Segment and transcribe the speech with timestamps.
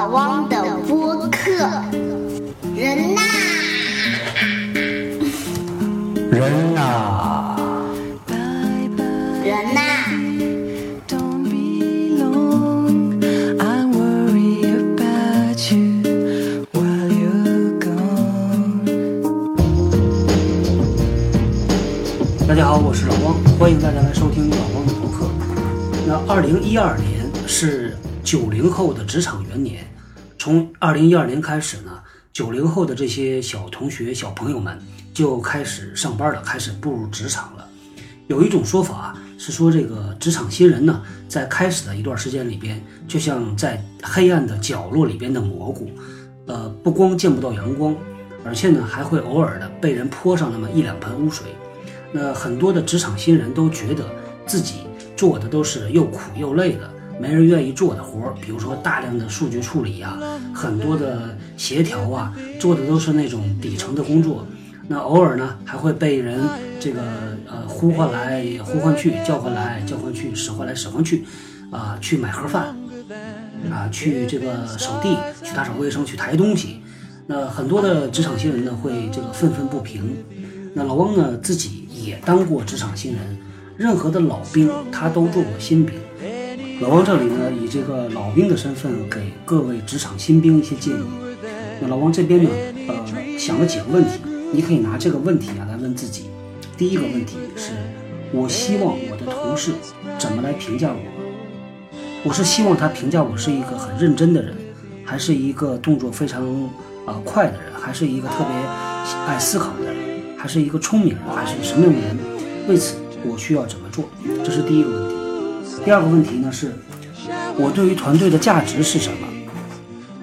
[0.00, 0.56] 老汪的
[0.88, 1.52] 播客，
[2.74, 3.20] 人呐，
[6.30, 7.54] 人呐，
[9.44, 9.80] 人呐。
[22.48, 25.30] 大家好，我是老汪，欢迎大家来收听老汪的播客。
[26.06, 27.79] 那二零一二年是。
[28.30, 29.84] 九零后的职场元年，
[30.38, 32.00] 从二零一二年开始呢，
[32.32, 34.78] 九零后的这些小同学、小朋友们
[35.12, 37.66] 就开始上班了，开始步入职场了。
[38.28, 45.90] 有一种说法是说，这个职场新人呢，在开始的一段时间里边，就像在黑暗的角落里边的蘑菇，
[46.46, 47.96] 呃，不光见不到阳光，
[48.44, 51.48] 而且呢，还会偶尔的被人泼上那么一两盆污水。
[52.12, 54.04] 那很多的职场新人都觉得
[54.46, 54.82] 自己
[55.16, 56.88] 做的都是又苦又累的，
[57.20, 60.18] 没人愿意做的活儿，比如说大量的数据处理啊，
[60.54, 64.46] 很多的协调啊，做的都是那种底层的工作。
[64.88, 66.40] 那偶尔呢，还会被人
[66.80, 67.02] 这个
[67.46, 71.24] 呃呼唤来呼唤去，叫唤来叫唤去，使唤来使唤去，
[71.70, 72.74] 啊、去买盒饭，
[73.70, 76.80] 啊，去这个扫地，去打扫卫生，去抬东西。
[77.26, 80.16] 那很多的职场新人呢，会这个愤愤不平。
[80.74, 83.38] 那老汪呢，自己也当过职场新人，
[83.76, 85.94] 任何的老兵他都做过新兵。
[86.80, 91.04] 老汪这里呢，以这个老兵的身份给各位职场新兵一些建议。
[91.78, 92.48] 那老王这边呢，
[92.88, 94.18] 呃，想了几个问题，
[94.50, 96.30] 你可以拿这个问题啊来问自己。
[96.78, 97.72] 第一个问题是，
[98.32, 99.72] 我希望我的同事
[100.18, 102.00] 怎么来评价我？
[102.24, 104.56] 我是希望他评价我是一个很认真的人，
[105.04, 106.42] 还是一个动作非常
[107.04, 108.56] 啊、呃快的人，还是一个特别
[109.26, 109.94] 爱思考的人，
[110.38, 112.16] 还是一个聪明人，还是什么样的人？
[112.68, 114.06] 为此，我需要怎么做？
[114.42, 115.09] 这是第一个问题。
[115.84, 116.72] 第二个问题呢是，
[117.56, 119.26] 我对于团队的价值是什么？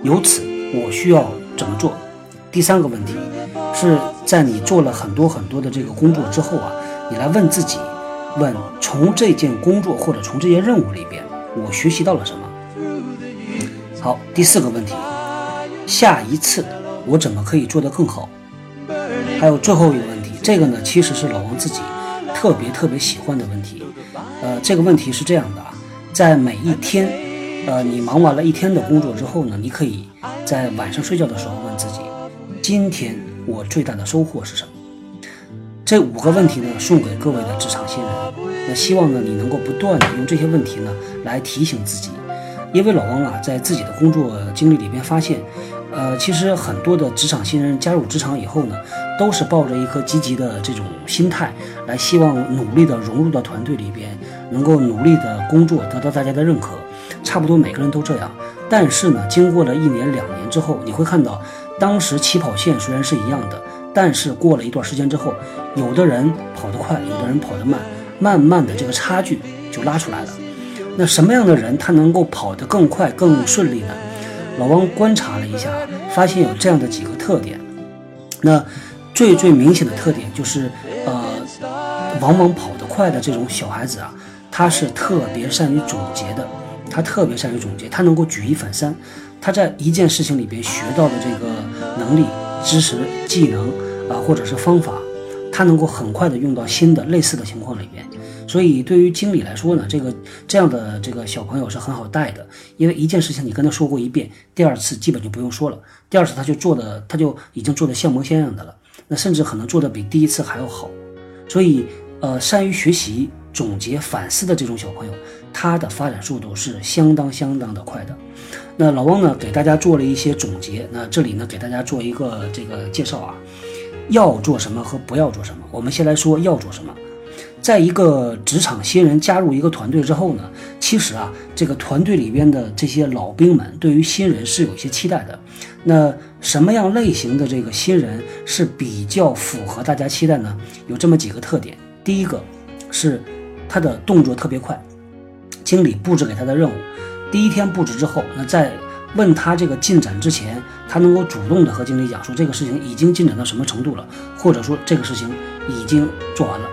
[0.04, 0.42] 由此，
[0.74, 1.94] 我需要怎么做？
[2.52, 3.14] 第三个问题
[3.74, 6.72] 是在你做了很多很多的这个工作之后啊，
[7.10, 7.78] 你来问自己，
[8.38, 11.24] 问从这件工作或者从这些任务里边，
[11.56, 12.40] 我学习到了什么？
[14.00, 14.94] 好，第四个问题，
[15.88, 16.64] 下一次
[17.06, 18.30] 我怎么可以做得更好？
[19.40, 21.82] 还有最后一个问题，这个呢其实是老王自己
[22.38, 23.82] 特别特别喜欢的问题。
[24.44, 25.74] 呃，这个问题是这样的啊，
[26.14, 27.10] 在每一天，
[27.66, 30.08] 呃，你忙完了一天的工作之后呢，你可以
[30.46, 32.02] 在晚上睡觉的时候问自己，
[32.62, 34.70] 今天我最大的收获是什么？
[35.84, 38.12] 这五个问题呢，送给各位的职场新人。
[38.68, 40.92] 那希望呢，你能够不断的用这些问题呢
[41.24, 42.12] 来提醒自己，
[42.72, 45.40] 因为老王啊，在自己的工作经历里边发现，
[45.92, 48.76] 呃，其实很多的职场新人加入职场以后呢，
[49.18, 51.52] 都是抱着一颗积极的这种心态，
[51.88, 54.10] 来希望努力的融入到团队里边，
[54.52, 56.72] 能够努力的工作，得到大家的认可。
[57.24, 58.32] 差不多每个人都这样，
[58.70, 61.42] 但是呢，经过了一年两年之后，你会看到，
[61.80, 63.62] 当时起跑线虽然是一样的，
[63.94, 65.34] 但是过了一段时间之后，
[65.76, 67.80] 有的人跑得快，有的人跑得慢，
[68.20, 69.40] 慢慢的这个差距
[69.72, 70.30] 就拉出来了。
[70.96, 73.94] 那什么样的人他能够跑得更快、更顺利呢？
[74.58, 75.70] 老汪观察了一下，
[76.14, 77.60] 发现有这样的几个特点。
[78.42, 78.64] 那
[79.14, 80.70] 最最明显的特点就是，
[81.06, 81.24] 呃，
[82.20, 84.14] 往往跑得快的这种小孩子啊，
[84.52, 86.48] 他是特别善于总结的，
[86.90, 88.94] 他特别善于总结，他能够举一反三，
[89.42, 91.52] 他在一件事情里边学到的这个
[91.98, 92.26] 能力、
[92.64, 92.98] 知识、
[93.28, 93.70] 技能
[94.10, 94.94] 啊，或者是方法，
[95.58, 98.06] 他能够很快的用到新的类似的情况里边。
[98.48, 100.14] 所以对于经理来说呢，这个
[100.48, 102.46] 这样的这个小朋友是很好带的，
[102.78, 105.80] 因为一件事情你跟他说过一遍，第二次基本就不用说了，
[106.12, 108.76] 第二次他就做的他就已经做的像模像样的了，
[109.08, 110.92] 那甚至可能做的比第一次还要好。
[111.50, 111.88] 所以
[112.20, 115.14] 呃，善于学习、总结、反思的这种小朋友，
[115.52, 118.16] 他的发展速度是相当相当的快的。
[118.76, 123.36] 那老汪呢，给大家做了一些总结，那这里呢给大家做一个这个介绍啊，
[124.10, 125.60] 要做什么和不要做什么。
[125.72, 126.94] 我们先来说要做什么。
[127.60, 135.38] 在一个职场新人加入一个团队之后呢，其实啊，这个团队里边的这些老兵们对于新人是有一些期待的。
[135.84, 140.56] 那什么样类型的这个新人是比较符合大家期待呢？
[140.88, 141.78] 有这么几个特点。
[142.04, 142.42] 第一个
[142.90, 143.22] 是
[143.68, 144.80] 他的动作特别快，
[145.64, 146.74] 经理布置给他的任务，
[147.32, 148.72] 第一天布置之后，那在
[149.16, 154.06] 问他这个进展之前，他能够主动的和经理讲说这个事情已经进展到什么程度了，
[154.38, 155.30] 或者说这个事情
[155.68, 156.70] 已经做完了。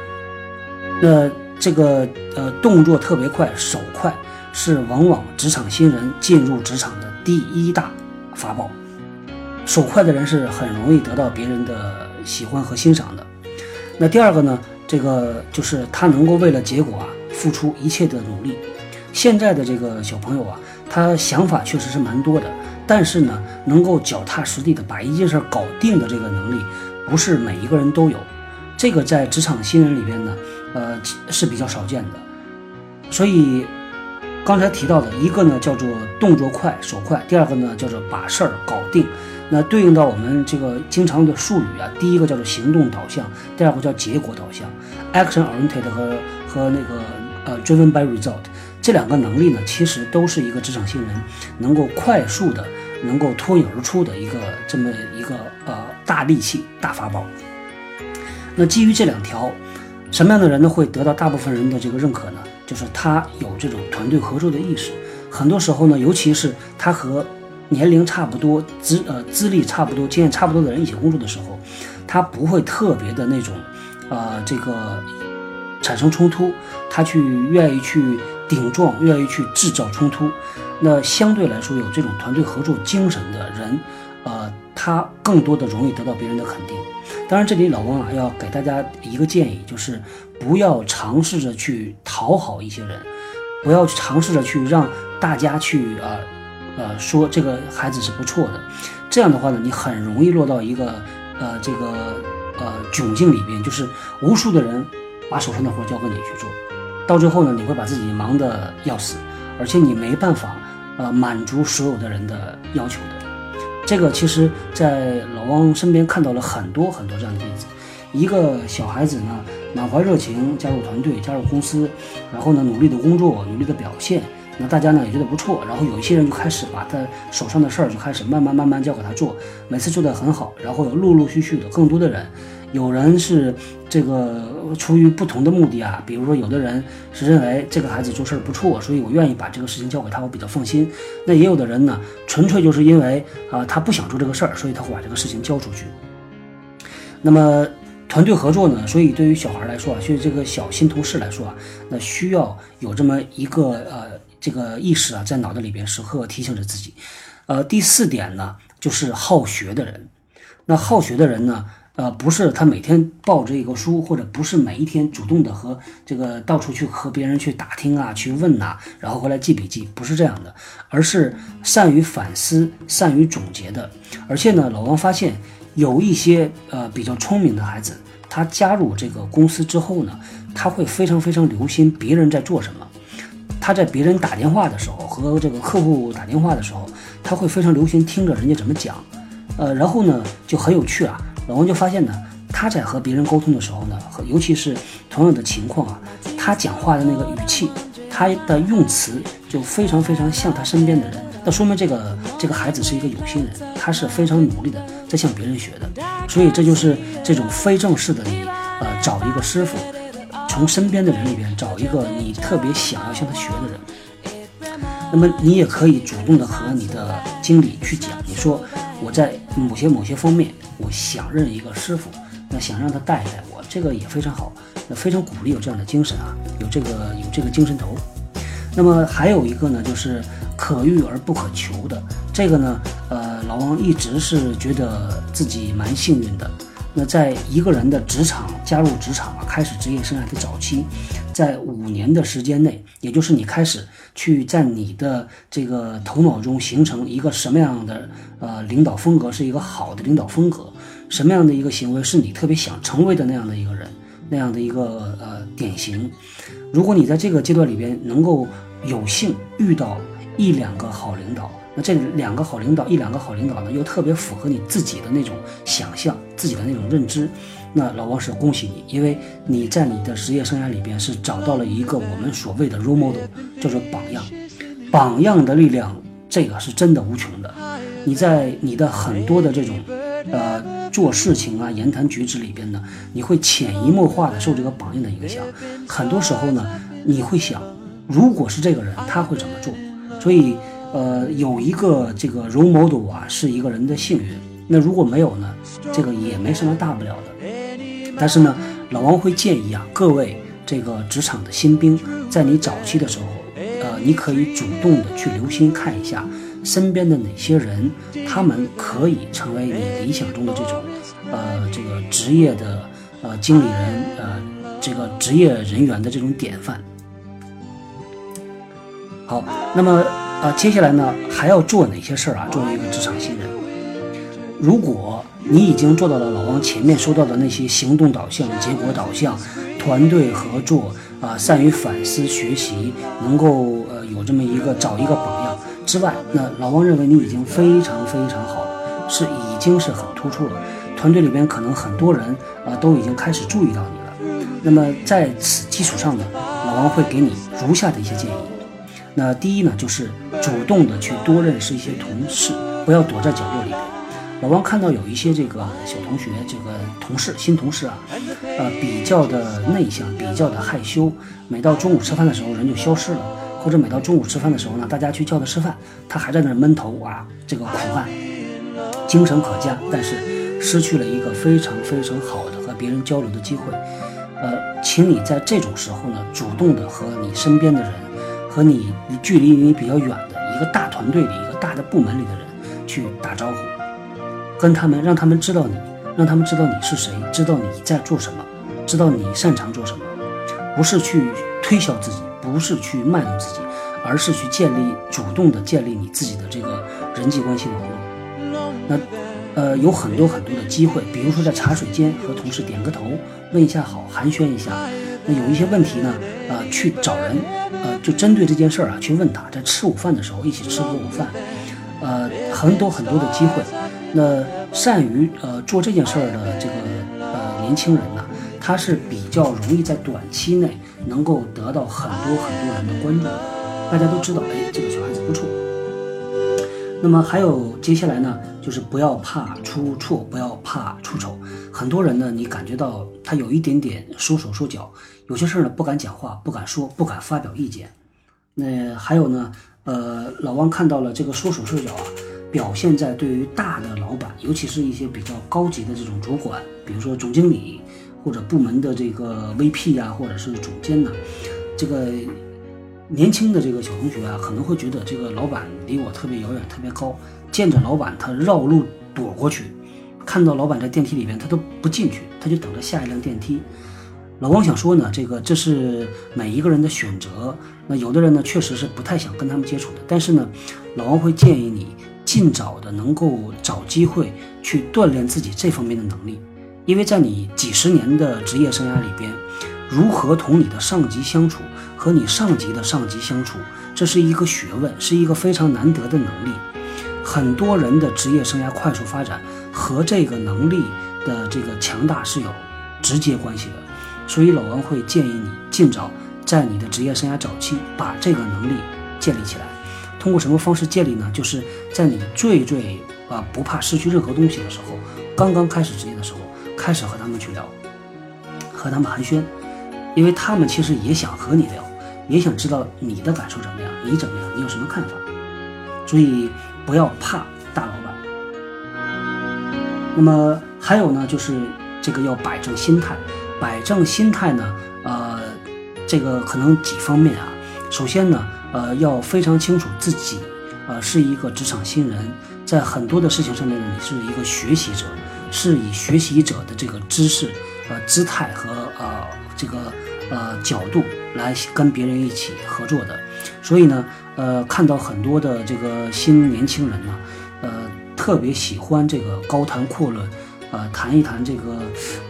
[1.02, 2.06] 那这个
[2.37, 4.14] 呃动作特别快，手快，
[4.52, 7.90] 是往往职场新人进入职场的第一大
[8.34, 8.70] 法宝。
[9.66, 13.26] 手快的人是很容易得到别人的喜欢和欣赏的。
[13.99, 18.56] 那第二个呢，这个就是他能够为了结果啊付出一切的努力。
[19.12, 20.58] 现在的这个小朋友啊，
[20.90, 22.46] 他想法确实是蛮多的，
[22.86, 26.62] 但是呢，能够脚踏实地的把一件事搞定的这个能力，
[27.08, 28.19] 不是每一个人都有。
[28.76, 30.36] 这个在职场新人里边呢，
[30.75, 31.00] 呃
[31.31, 32.10] 是比较少见的。
[33.10, 33.64] 所以
[34.44, 35.88] 刚才提到的一个呢叫做
[36.19, 39.06] 动作快手快，第二个呢叫做把事儿搞定。
[39.50, 43.25] 那对应到我们这个经常用的术语啊，第一个叫做行动导向，
[43.56, 44.66] 第二个叫结果导向
[45.12, 46.16] ，action oriented 和
[46.48, 47.00] 和那个
[47.44, 48.42] 呃 driven by result
[48.84, 51.10] 这两个能力呢，其实都是一个职场新人
[51.56, 52.62] 能够快速的
[53.02, 54.38] 能够脱颖而出的一个
[54.69, 55.34] 这么一个
[55.64, 57.25] 呃大利器大法宝。
[58.54, 59.50] 那基于这两条，
[60.10, 62.40] 什么样的人呢会得到大部分人的这个认可呢？
[62.66, 64.92] 就是他有这种团队合作的意识。
[65.31, 67.25] 很多时候呢，尤其是他和
[67.70, 71.58] 年龄差不多、资呃资历差不多、经验差不多的人一起工作的时候，
[72.06, 73.54] 他不会特别的那种，
[74.10, 75.02] 呃，这个
[75.81, 76.52] 产生冲突，
[76.90, 78.02] 他去愿意去
[78.49, 80.31] 顶撞，愿意去制造冲突。
[80.81, 83.79] 那相对来说，有这种团队合作精神的人，
[84.25, 86.76] 呃，他更多的容易得到别人的肯定。
[87.29, 90.02] 当然，这里老汪啊要给大家一个建议，就是
[90.38, 92.99] 不要尝试着去讨好一些人，
[93.62, 94.88] 不要尝试着去让
[95.20, 96.19] 大家去呃
[96.76, 98.61] 呃说这个孩子是不错的。
[99.08, 101.02] 这样的话呢，你很容易落到一个
[101.38, 102.20] 呃这个
[102.58, 103.88] 呃窘境里边，就是
[104.20, 104.85] 无数的人
[105.31, 106.49] 把手上的活交给你去做，
[107.06, 109.17] 到最后呢，你会把自己忙得要死，
[109.59, 110.56] 而且你没办法
[110.97, 113.27] 呃满足所有的人的要求的。
[113.87, 117.67] 这个其实，在老汪身边看到了很多很多这样的例子。
[118.15, 119.41] 一个小孩子呢，
[119.75, 121.91] 满怀热情加入团队、加入公司，
[122.33, 124.23] 然后呢，努力的工作、努力的表现，
[124.56, 125.62] 那大家呢也觉得不错。
[125.69, 126.97] 然后有一些人就开始把他
[127.31, 129.37] 手上的事儿就开始慢慢慢慢交给他做，
[129.69, 130.55] 每次做得很好。
[130.62, 132.25] 然后有陆陆续续的更多的人，
[132.75, 133.55] 有人是
[133.88, 136.82] 这个出于不同的目的啊，比如说有的人
[137.12, 140.91] 是认为这个孩子做事儿不错，所以我愿意把这个事情交给他，我比较放心。
[141.25, 145.85] 那也有的人呢，纯粹就是因为啊他不想做这个事儿，所以他会把这个事情交出去。
[147.23, 147.65] 那么
[148.09, 151.55] 团队合作呢，所以对于小孩来说啊，所以这个小新同事来说啊，
[151.88, 156.93] 那需要有这么一个呃这个意识啊，在脑袋里边时刻提醒着自己。
[157.47, 160.09] 呃，第四点呢，就是好学的人。
[160.67, 161.65] 那好学的人呢，
[161.96, 170.52] 呃，不是他每天抱着一个书，或者不是每一天主动的和这个到处去和别人去打听啊、去问呐、然后回来记笔记，不是这样的，
[170.88, 173.88] 而是善于反思、善于总结的。
[174.26, 175.37] 而且呢，老王发现
[175.76, 177.96] 有一些呃比较聪明的孩子，
[178.29, 180.19] 他加入这个公司之后呢，
[180.52, 182.85] 他会非常非常留心别人在做什么。
[183.61, 186.87] 他在别人打电话的时候，和这个客户打电话的时候，
[187.23, 188.96] 他会非常留心听着人家怎么讲，
[189.56, 191.20] 呃，然后呢就很有趣啊。
[191.46, 192.12] 老王就发现呢，
[192.49, 194.76] 他在和别人沟通的时候呢，和尤其是
[195.11, 196.00] 同样的情况啊，
[196.38, 197.70] 他讲话的那个语气，
[198.11, 201.23] 他的用词就非常非常像他身边的人。
[201.44, 206.02] 那说明这个这个孩子是一个有心人，他是非常努力的在向别人学的。
[206.26, 208.44] 所以这就是这种非正式的你，
[208.81, 209.76] 呃，找一个师傅。
[210.49, 214.73] 从身边的人里边找一个你特别想要向他学的人，
[215.12, 218.62] 那么你也可以主动的和你的经理去讲，你说
[219.02, 222.11] 我在某些某些方面，我想认一个师傅，
[222.49, 224.53] 那想让他带带我，这个也非常好，
[224.88, 227.97] 那非常鼓励有这样的精神啊，有这个有这个精神头。
[228.76, 230.21] 那么还有一个呢，就是
[230.56, 236.51] 可遇而不可求的，这个呢，呃，老王一直是觉得自己蛮幸运的。
[236.96, 240.84] 那在一个人的职场加入职场啊，开始职业生涯的早期，
[241.32, 243.84] 在五年的时间内，也就是你开始
[244.15, 248.08] 去在你的这个头脑中形成一个什么样的
[248.39, 250.72] 呃领导风格是一个好的领导风格，
[251.08, 253.89] 什么样的一个行为是你特别想成为的那样的一个人，
[254.29, 256.11] 那样的一个呃典型。
[256.73, 258.46] 如果你在这个阶段里边能够
[258.84, 259.99] 有幸遇到
[260.37, 261.51] 一两个好领导。
[261.77, 265.34] 那这两个好领导，一两个好领导呢，又特别符合你自己的那种
[265.65, 267.29] 想象，自己的那种认知。
[267.73, 273.23] 那老王是恭喜你，因为你在你的职业生涯里边是找到了一个我们所谓的 role model，
[273.61, 274.23] 叫做榜样。
[274.93, 277.53] 榜样的力量，这个是真的无穷的。
[278.05, 279.77] 你在你的很多的这种，
[280.31, 285.43] 呃，做事情啊、言谈举止里边呢，你会潜移默化的受这个榜样的影响。
[285.86, 286.64] 很多时候呢，
[287.04, 287.62] 你会想，
[288.06, 289.72] 如果是这个人，他会怎么做？
[290.20, 290.56] 所以。
[290.94, 294.28] 呃，有一个这个 role model 啊，是一个人的幸运。
[294.69, 295.52] 那如果没有呢，
[295.93, 297.48] 这个也没什么大不了的。
[298.16, 298.56] 但是呢，
[298.90, 301.98] 老王会建议啊，各位这个职场的新兵，
[302.31, 303.24] 在你早期的时候，
[303.82, 306.24] 呃，你可以主动的去留心看一下
[306.65, 307.91] 身边的哪些人，
[308.27, 310.83] 他们可以成为你理想中的这种，
[311.31, 312.83] 呃，这个职业的
[313.23, 314.43] 呃经理人，呃，
[314.81, 316.83] 这个职业人员的这种典范。
[319.27, 319.44] 好，
[319.75, 320.05] 那么。
[320.43, 322.47] 啊，接下来呢还要做哪些事儿啊？
[322.53, 323.49] 作为一个职场新人，
[324.61, 329.39] 如果你已经做到了老王前面说到的那些行动导向、结果导向、
[329.79, 332.93] 团队合作啊，善于反思学习，
[333.23, 335.54] 能够呃有这么一个找一个榜样
[335.86, 340.53] 之外，那老王认为你已经非常非常好了，是已经是很突出了。
[340.96, 342.24] 团队里边可能很多人
[342.67, 344.41] 啊都已经开始注意到你了。
[344.62, 346.24] 那么在此基础上呢，
[346.67, 348.34] 老王会给你如下的一些建议。
[349.14, 350.10] 那第一呢，就是
[350.43, 352.53] 主动的去多认识一些同事，
[352.84, 353.79] 不要躲在角落里边。
[354.43, 357.96] 老王看到有一些这个小同学，这个同事新同事啊，
[358.58, 361.12] 呃，比较的内向，比较的害羞，
[361.48, 363.20] 每到中午吃饭的时候人就消失了，
[363.65, 365.75] 或者每到中午吃饭的时候呢，大家去叫他吃饭，
[366.06, 368.06] 他还在那闷头啊，这个苦干，
[369.09, 373.73] 精神可嘉，但是失去了一个非常非常好的和别人交流的机会。
[374.43, 377.91] 呃，请你在这种时候呢，主动的和你身边的人，
[378.51, 378.93] 和你
[379.23, 383.55] 距离你比较远的一个大团队里、一个大的部门里的人去打招呼。
[384.61, 385.75] 跟他们，让他们知道你，
[386.19, 388.44] 让他们知道你是谁，知道你在做什么，
[388.85, 390.05] 知道你擅长做什么，
[390.77, 391.23] 不是去
[391.63, 393.60] 推销自己，不是去卖弄自己，
[394.05, 396.86] 而是去建立主动的建立你自己的这个
[397.17, 398.72] 人际关系网络。
[398.86, 398.98] 那，
[399.55, 403.01] 呃，有很多很多的机会，比如说在茶水间和同事点个头，
[403.53, 404.72] 问一下好，寒暄一下。
[405.27, 406.15] 那有一些问题呢，
[406.51, 407.34] 呃，去找人，
[407.82, 411.29] 呃，就针对这件事儿啊，去问他，在吃午饭的时候一起吃个午饭，
[412.03, 413.63] 呃，很多很多的机会。
[414.13, 416.74] 那善于呃做这件事儿的这个
[417.20, 418.22] 呃年轻人呢，
[418.60, 423.25] 他是比较容易在短期内能够得到很多很多人的关注。
[423.91, 425.46] 大家都知道，哎，这个小孩子不错。
[427.03, 431.39] 那么还有接下来呢，就是不要怕出错，不要怕出丑。
[431.73, 434.91] 很多人呢，你感觉到他有一点点缩手缩脚，
[435.29, 437.91] 有些事儿呢不敢讲话，不敢说，不敢发表意见。
[438.55, 439.53] 那还有呢，
[439.84, 442.05] 呃，老汪看到了这个缩手缩脚啊。
[442.51, 447.81] 表现在对于大的老板，尤其是一些比较高级的这种主管，比如说总经理
[448.24, 451.12] 或者部门的这个 VP 呀，或者是总监呐，
[451.76, 452.08] 这个
[453.06, 457.14] 年轻的这个小同学啊，可能会觉得这个老板离我特别遥远，特别高，
[457.52, 459.64] 见着老板他绕路躲过去，
[460.24, 463.60] 看到老板在电梯里边他都不进去，他就等着下一辆电梯。
[464.40, 467.54] 老王想说呢，这个这是每一个人的选择，
[467.86, 470.48] 那有的人呢确实是不太想跟他们接触的，但是呢，
[470.96, 471.88] 老王会建议你。
[472.24, 476.40] 尽早的能够找机会去锻炼自己这方面的能力，
[476.86, 479.32] 因为在你几十年的职业生涯里边，
[479.88, 481.62] 如何同你的上级相处，
[481.96, 483.58] 和你上级的上级相处，
[483.94, 486.50] 这是一个学问，是一个非常难得的能力。
[487.24, 489.41] 很多人的职业生涯快速发展
[489.72, 490.82] 和这个能力
[491.24, 492.48] 的这个强大是有
[493.00, 493.76] 直接关系的，
[494.26, 496.10] 所以老王会建议你尽早
[496.44, 498.74] 在你的职业生涯早期把这个能力
[499.19, 499.64] 建立起来。
[500.19, 501.31] 通过什么方式建立呢？
[501.32, 501.62] 就是
[501.93, 503.00] 在你最最
[503.31, 504.98] 啊不怕失去任何东西的时候，
[505.34, 506.41] 刚刚开始职业的时候，
[506.76, 507.69] 开始和他们去聊，
[508.72, 509.43] 和他们寒暄，
[510.14, 511.84] 因为他们其实也想和你聊，
[512.28, 515.11] 也想知道你的感受怎么样，你怎么样，你有什么看法。
[516.07, 516.50] 所以
[516.85, 518.14] 不要怕大老板。
[520.16, 521.61] 那么还有呢，就是
[522.02, 523.16] 这个要摆正心态，
[523.61, 525.40] 摆正心态呢，呃，
[526.07, 527.48] 这个可能几方面啊。
[527.90, 528.46] 首先呢。
[528.74, 530.40] 呃，要非常清楚自己，
[530.88, 532.18] 呃，是一个职场新人，
[532.66, 535.07] 在很多的事情上面呢，你是一个学习者，
[535.55, 537.49] 是以学习者的这个知识、
[537.88, 539.25] 呃姿态和呃
[539.57, 539.92] 这个
[540.31, 541.05] 呃角度
[541.37, 543.16] 来跟别人一起合作的。
[543.62, 547.14] 所以呢，呃，看到很多的这个新年轻人呢，
[547.62, 547.70] 呃，
[548.16, 550.29] 特别喜欢这个高谈阔论，
[550.73, 551.79] 呃，谈一谈这个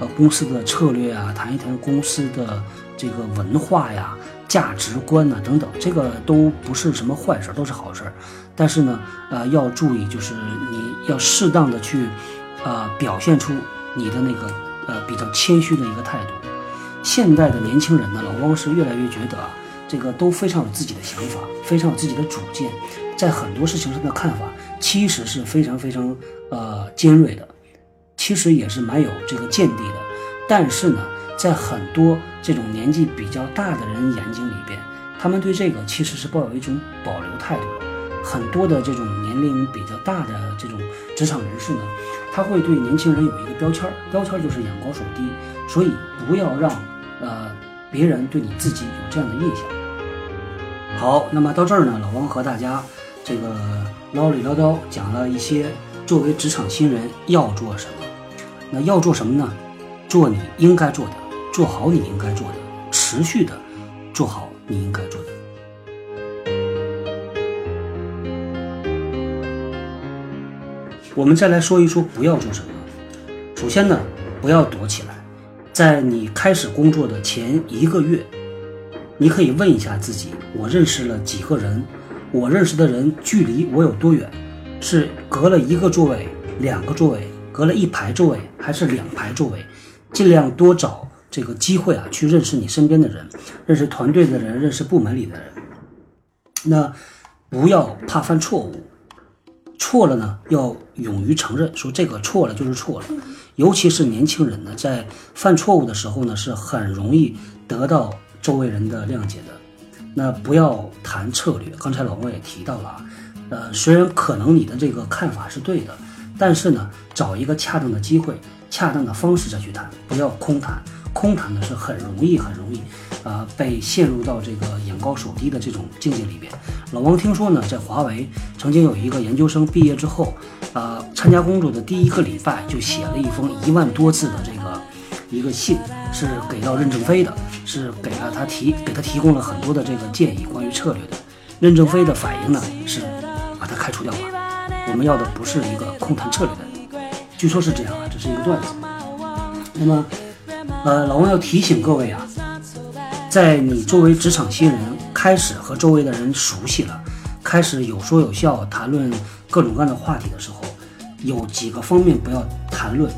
[0.00, 2.62] 呃公司的策略啊，谈一谈公司的
[2.94, 4.14] 这个文化呀。
[4.46, 8.04] 价值观呢，等等，这个都不是什么坏事，都是好事。
[8.54, 10.32] 但是呢，呃，要注意，就是
[10.70, 12.06] 你要适当的去，
[12.64, 13.52] 呃，表现出
[13.94, 14.52] 你的那个
[14.88, 16.32] 呃比较谦虚的一个态度。
[17.02, 19.50] 现代的年轻人呢，老汪是越来越觉得啊，
[19.86, 22.70] 这个都非常有自己的想法，非常有自己的主见，
[23.16, 24.46] 在很多事情上的看法
[24.80, 26.16] 其实是非常非常
[26.50, 27.46] 呃尖锐的，
[28.16, 29.94] 其实也是蛮有这个见地的。
[30.48, 30.98] 但是呢。
[31.36, 34.78] 在很多这种年纪比较大的人眼睛里边，
[35.18, 37.64] 他们对这个其实是抱有一种保留态度。
[38.22, 40.78] 很多的这种年龄比较大的这种
[41.16, 41.80] 职场人士呢，
[42.34, 45.22] 他会对年轻人有一个标签儿，标签儿就是眼高手低。
[45.68, 45.92] 所以
[46.26, 46.70] 不要让
[47.20, 47.50] 呃
[47.92, 49.64] 别人对你自己有这样的印象。
[50.98, 52.82] 好，那么到这儿呢，老王和大家
[53.22, 53.56] 这个
[54.12, 55.70] 唠里唠叨讲了一些
[56.06, 58.06] 作为职场新人要做什么。
[58.70, 59.48] 那要做什么呢？
[60.08, 61.12] 做你应该做的。
[61.52, 62.54] 做好你应该做的，
[62.90, 63.56] 持续的
[64.12, 65.28] 做好你应该做的。
[71.16, 72.66] 我们再来说一说不要做什么。
[73.54, 74.00] 首先呢，
[74.42, 75.14] 不要躲起来，
[75.72, 78.20] 在你开始工作的前一个月，
[79.16, 81.84] 你可以问一下自己：我认识了几个人？
[82.32, 84.28] 我认识的人距离我有多远？
[84.80, 86.28] 是隔了一个座位、
[86.58, 89.64] 两个座位，隔了一排座位，还是两排座位？
[90.12, 93.24] 尽量多找这个机会啊，去认识你身边的人，
[93.66, 95.44] 认识团队的人，认识部门里的人。
[96.64, 96.92] 那
[97.48, 98.74] 不要怕犯错误，
[99.78, 103.06] 错了呢要勇于承认，说这个错了就是错了。
[103.56, 107.36] 尤其是年轻人呢，在犯错误的时候呢，是很容易
[107.68, 108.12] 得到
[108.42, 109.54] 周围人的谅解的。
[110.14, 113.04] 那不要谈策略，刚才老公也提到了啊，
[113.50, 115.96] 呃，虽然可能你的这个看法是对的，
[116.38, 118.40] 但是呢，找一个恰当的机会、
[118.70, 120.82] 恰当的方式再去谈，不要空谈。
[121.12, 122.80] 空谈呢是很容易、很容易，
[123.24, 126.52] 呃，被陷入到这个眼高手低的这种境界里边。
[126.92, 128.28] 老王听说呢，在华为
[128.58, 130.34] 曾经有一个研究生毕业之后，
[130.74, 134.80] 呃，参加工作的第一个礼拜就写了一封一万多字的这个
[135.30, 135.78] 一个信，
[136.12, 141.16] 是给到任正非的，是给了他提给他提供了很多的这个建议关于策略的。
[141.60, 143.00] 任正非的反应呢是
[143.58, 144.68] 把他开除掉吧。
[144.88, 146.60] 我们要的不是一个空谈策略的
[147.00, 148.68] 人，据说是这样啊，这是一个段子。
[149.72, 150.04] 那么。
[150.84, 152.20] 呃，老王要提醒各位啊，
[153.34, 154.78] 在你作为职场新人
[155.12, 157.02] 开始和周围的人熟悉了，
[157.42, 159.12] 开始有说有笑谈论
[159.50, 160.58] 各种各样的话题的时候，
[161.18, 163.12] 有几个方面不要谈论，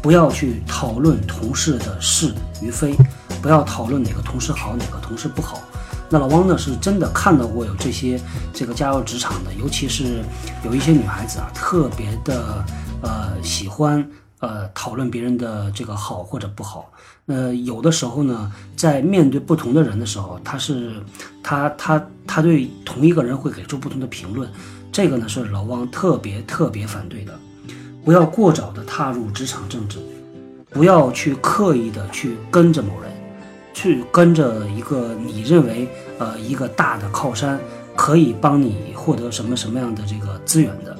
[0.00, 2.96] 不要去讨论同事的是与非，
[3.42, 5.60] 不要讨论哪个同事好哪个同事不好。
[6.08, 8.20] 那老汪呢是真的看到过有这些
[8.52, 10.22] 这个加入职场的，尤其是
[10.64, 12.64] 有一些女孩子啊，特别的
[13.02, 14.08] 呃喜欢。
[14.38, 16.90] 呃，讨论别人的这个好或者不好，
[17.24, 20.92] 那有的时候呢，在面对不同的人的时候，他是
[21.42, 24.48] 他他他对同一个人会给出不同的评论，
[24.90, 27.32] 这个呢是老汪特别特别反对的。
[28.04, 29.98] 不要过早的踏入职场政治，
[30.70, 33.10] 不要去刻意的去跟着某人，
[33.72, 37.60] 去跟着一个你认为呃一个大的靠山，
[37.94, 40.96] 可以帮你获得什么什么样的这个资源的，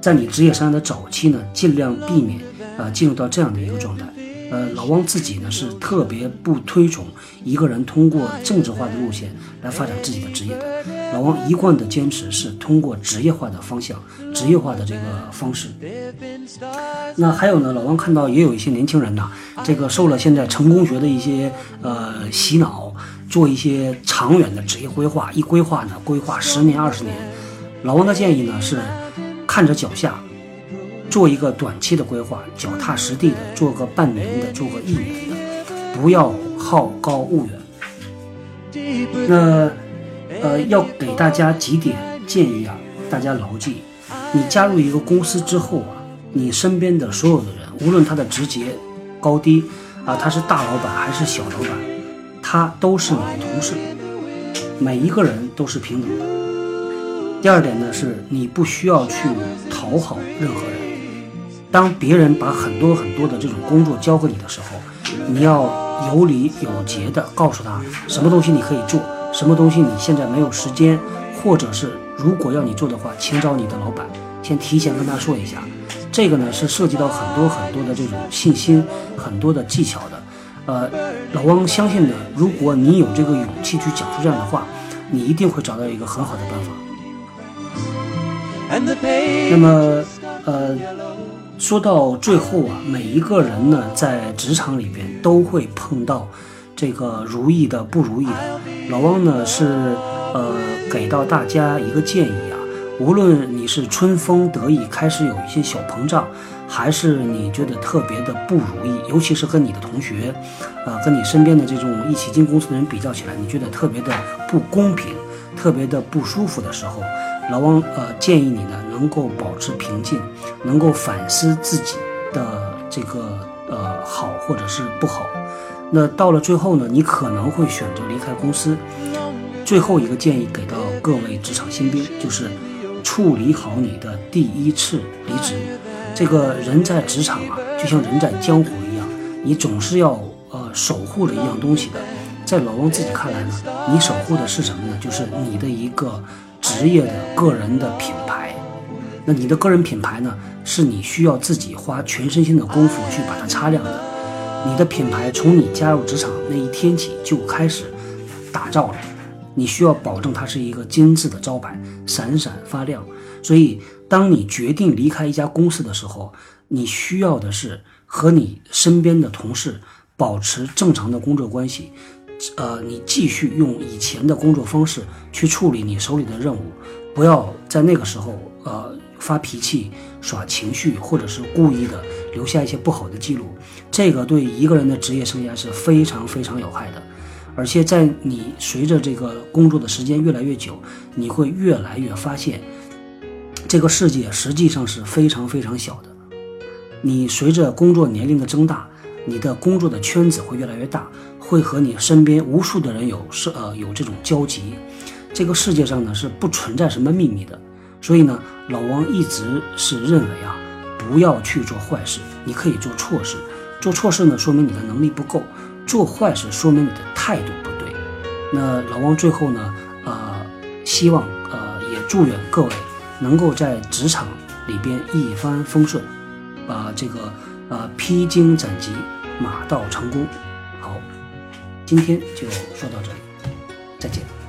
[0.00, 2.40] 在你职业生涯的早期呢，尽量避免。
[2.76, 4.04] 呃，进入到这样的一个状态，
[4.54, 7.04] 呃，老汪自己呢是特别不推崇
[7.42, 10.64] 一个人通过政治化的路线来发展自己的职业的。
[11.12, 14.00] 老汪一贯的坚持是通过职业化的方向、
[14.32, 15.70] 职业化的这个方式。
[17.16, 19.28] 那还有呢，老汪看到也有一些年轻人呐，
[19.64, 21.50] 这个受了现在成功学的一些
[21.82, 22.94] 呃洗脑，
[23.28, 27.12] 做一些长远的职业规划，一规划呢规划十年、二十年。
[27.82, 28.80] 老汪的建议呢是
[29.48, 30.14] 看着脚下。
[31.14, 35.36] 做一个短期的规划，脚踏实地的做个半年的，做个一年的，
[35.94, 37.52] 不要好高骛远。
[39.28, 39.70] 那
[40.42, 41.96] 呃，要给大家几点
[42.26, 42.76] 建议啊，
[43.08, 43.76] 大家牢记：
[44.32, 48.66] 你加入一个公司之后啊，你身边的所有的人，无论他的职级
[49.20, 49.62] 高低
[50.04, 51.70] 啊，他是大老板还是小老板，
[52.42, 53.74] 他都是你的同事，
[54.80, 56.24] 每一个人都是平等的。
[57.40, 59.28] 第二点呢，是你不需要去
[59.70, 60.83] 讨好任何人。
[61.74, 64.66] 当别人把很多很多的这种工作交给你的时候，
[65.26, 69.00] 你要有理有节的告诉他什么东西你可以做，
[69.32, 70.96] 什么东西你现在没有时间，
[71.42, 74.06] 或者是如果要你做的话，请找你的老板，
[74.40, 75.64] 先提前跟他说一下。
[76.12, 80.22] 这个呢是涉及到很多很多的这种信心，很多的技巧的。
[80.66, 80.88] 呃，
[81.32, 84.64] 老汪相信呢，如果你有这个勇气去讲出这样的话，
[85.10, 86.70] 你一定会找到一个很好的办法。
[89.50, 90.04] 那么，
[90.44, 90.76] 呃。
[91.58, 96.28] 说到最后啊，每一个人呢，在职场里边都会碰到
[96.76, 98.60] 这个如意的、不如意的。
[98.90, 99.64] 老汪呢是
[100.34, 100.54] 呃
[100.90, 102.58] 给到大家一个建议啊，
[103.00, 106.26] 无论你是春风得意，开始有一些小膨胀，
[106.68, 110.34] 还是你觉得特别的不如意，尤其是跟你的同学，
[110.84, 114.12] 呃，跟你身边的这种一起进公司的人比较起来，你觉得特别的
[114.50, 115.14] 不公平，
[115.56, 117.00] 特别的不舒服的时候。
[117.50, 120.18] 老王，呃，建议你呢，能够保持平静，
[120.62, 121.94] 能够反思自己
[122.32, 125.26] 的这个呃好或者是不好。
[125.90, 128.76] 那到了最后呢，你可能会选择离开公司。
[129.62, 132.50] 最后一个建议给到各位职场新兵，就是
[133.02, 135.54] 处理好你的第一次离职。
[136.14, 139.06] 这个人在职场啊，就像人在江湖一样，
[139.42, 140.18] 你总是要
[140.50, 142.00] 呃守护着一样东西的。
[142.46, 143.52] 在老汪自己看来呢，
[143.92, 144.96] 你守护的是什么呢？
[144.98, 146.22] 就是你的一个。
[146.76, 148.52] 职业的个人的品牌，
[149.24, 150.36] 那你的个人品牌呢？
[150.64, 154.00] 是你需要自己花全身心的功夫去把它擦亮的。
[154.66, 157.84] 你的品牌从你加入职场那一天起就开始
[158.50, 158.96] 打造了，
[159.54, 163.04] 你需要保证它是一个精致的招牌，闪闪发亮。
[163.40, 166.32] 所以当你决定离开一家公司的时候，
[166.66, 169.80] 你需要的是和你身边的同事
[170.16, 171.92] 保持正常的工作关系，
[172.56, 176.60] 呃，你继续用以前的工作方式去处理你手里的任务，
[177.14, 183.46] 不要在那个时候呃发脾气、耍情绪，或者是故意的留下一些不好的记录。
[183.90, 187.02] 这个对一个人的职业生涯是非常非常有害的。
[187.56, 190.76] 而且在你随着这个工作的时间越来越久，
[191.14, 192.60] 你会越来越发现，
[193.68, 196.08] 这个世界实际上是非常非常小的。
[197.00, 198.88] 你随着工作年龄的增大，
[199.24, 201.08] 你的工作的圈子会越来越大，
[201.46, 204.74] 会和你身边无数的人有是呃有这种交集。
[205.32, 207.60] 这个世界上呢是不存在什么秘密的，
[208.00, 210.56] 所以呢，老王一直是认为啊，
[210.98, 212.20] 不要去做坏事。
[212.44, 213.36] 你可以做错事，
[213.80, 215.42] 做错事呢说明你的能力不够。
[215.86, 217.94] 做坏事说明你的态度不对。
[218.52, 220.40] 那老王最后呢，呃，
[220.84, 222.70] 希望呃也祝愿各位
[223.20, 224.26] 能够在职场
[224.66, 226.02] 里边一帆风顺，
[226.66, 227.30] 把这个
[227.68, 228.92] 呃披荆斩棘，
[229.38, 230.26] 马到成功。
[231.86, 233.18] 今天就说到这里，
[233.98, 234.43] 再见。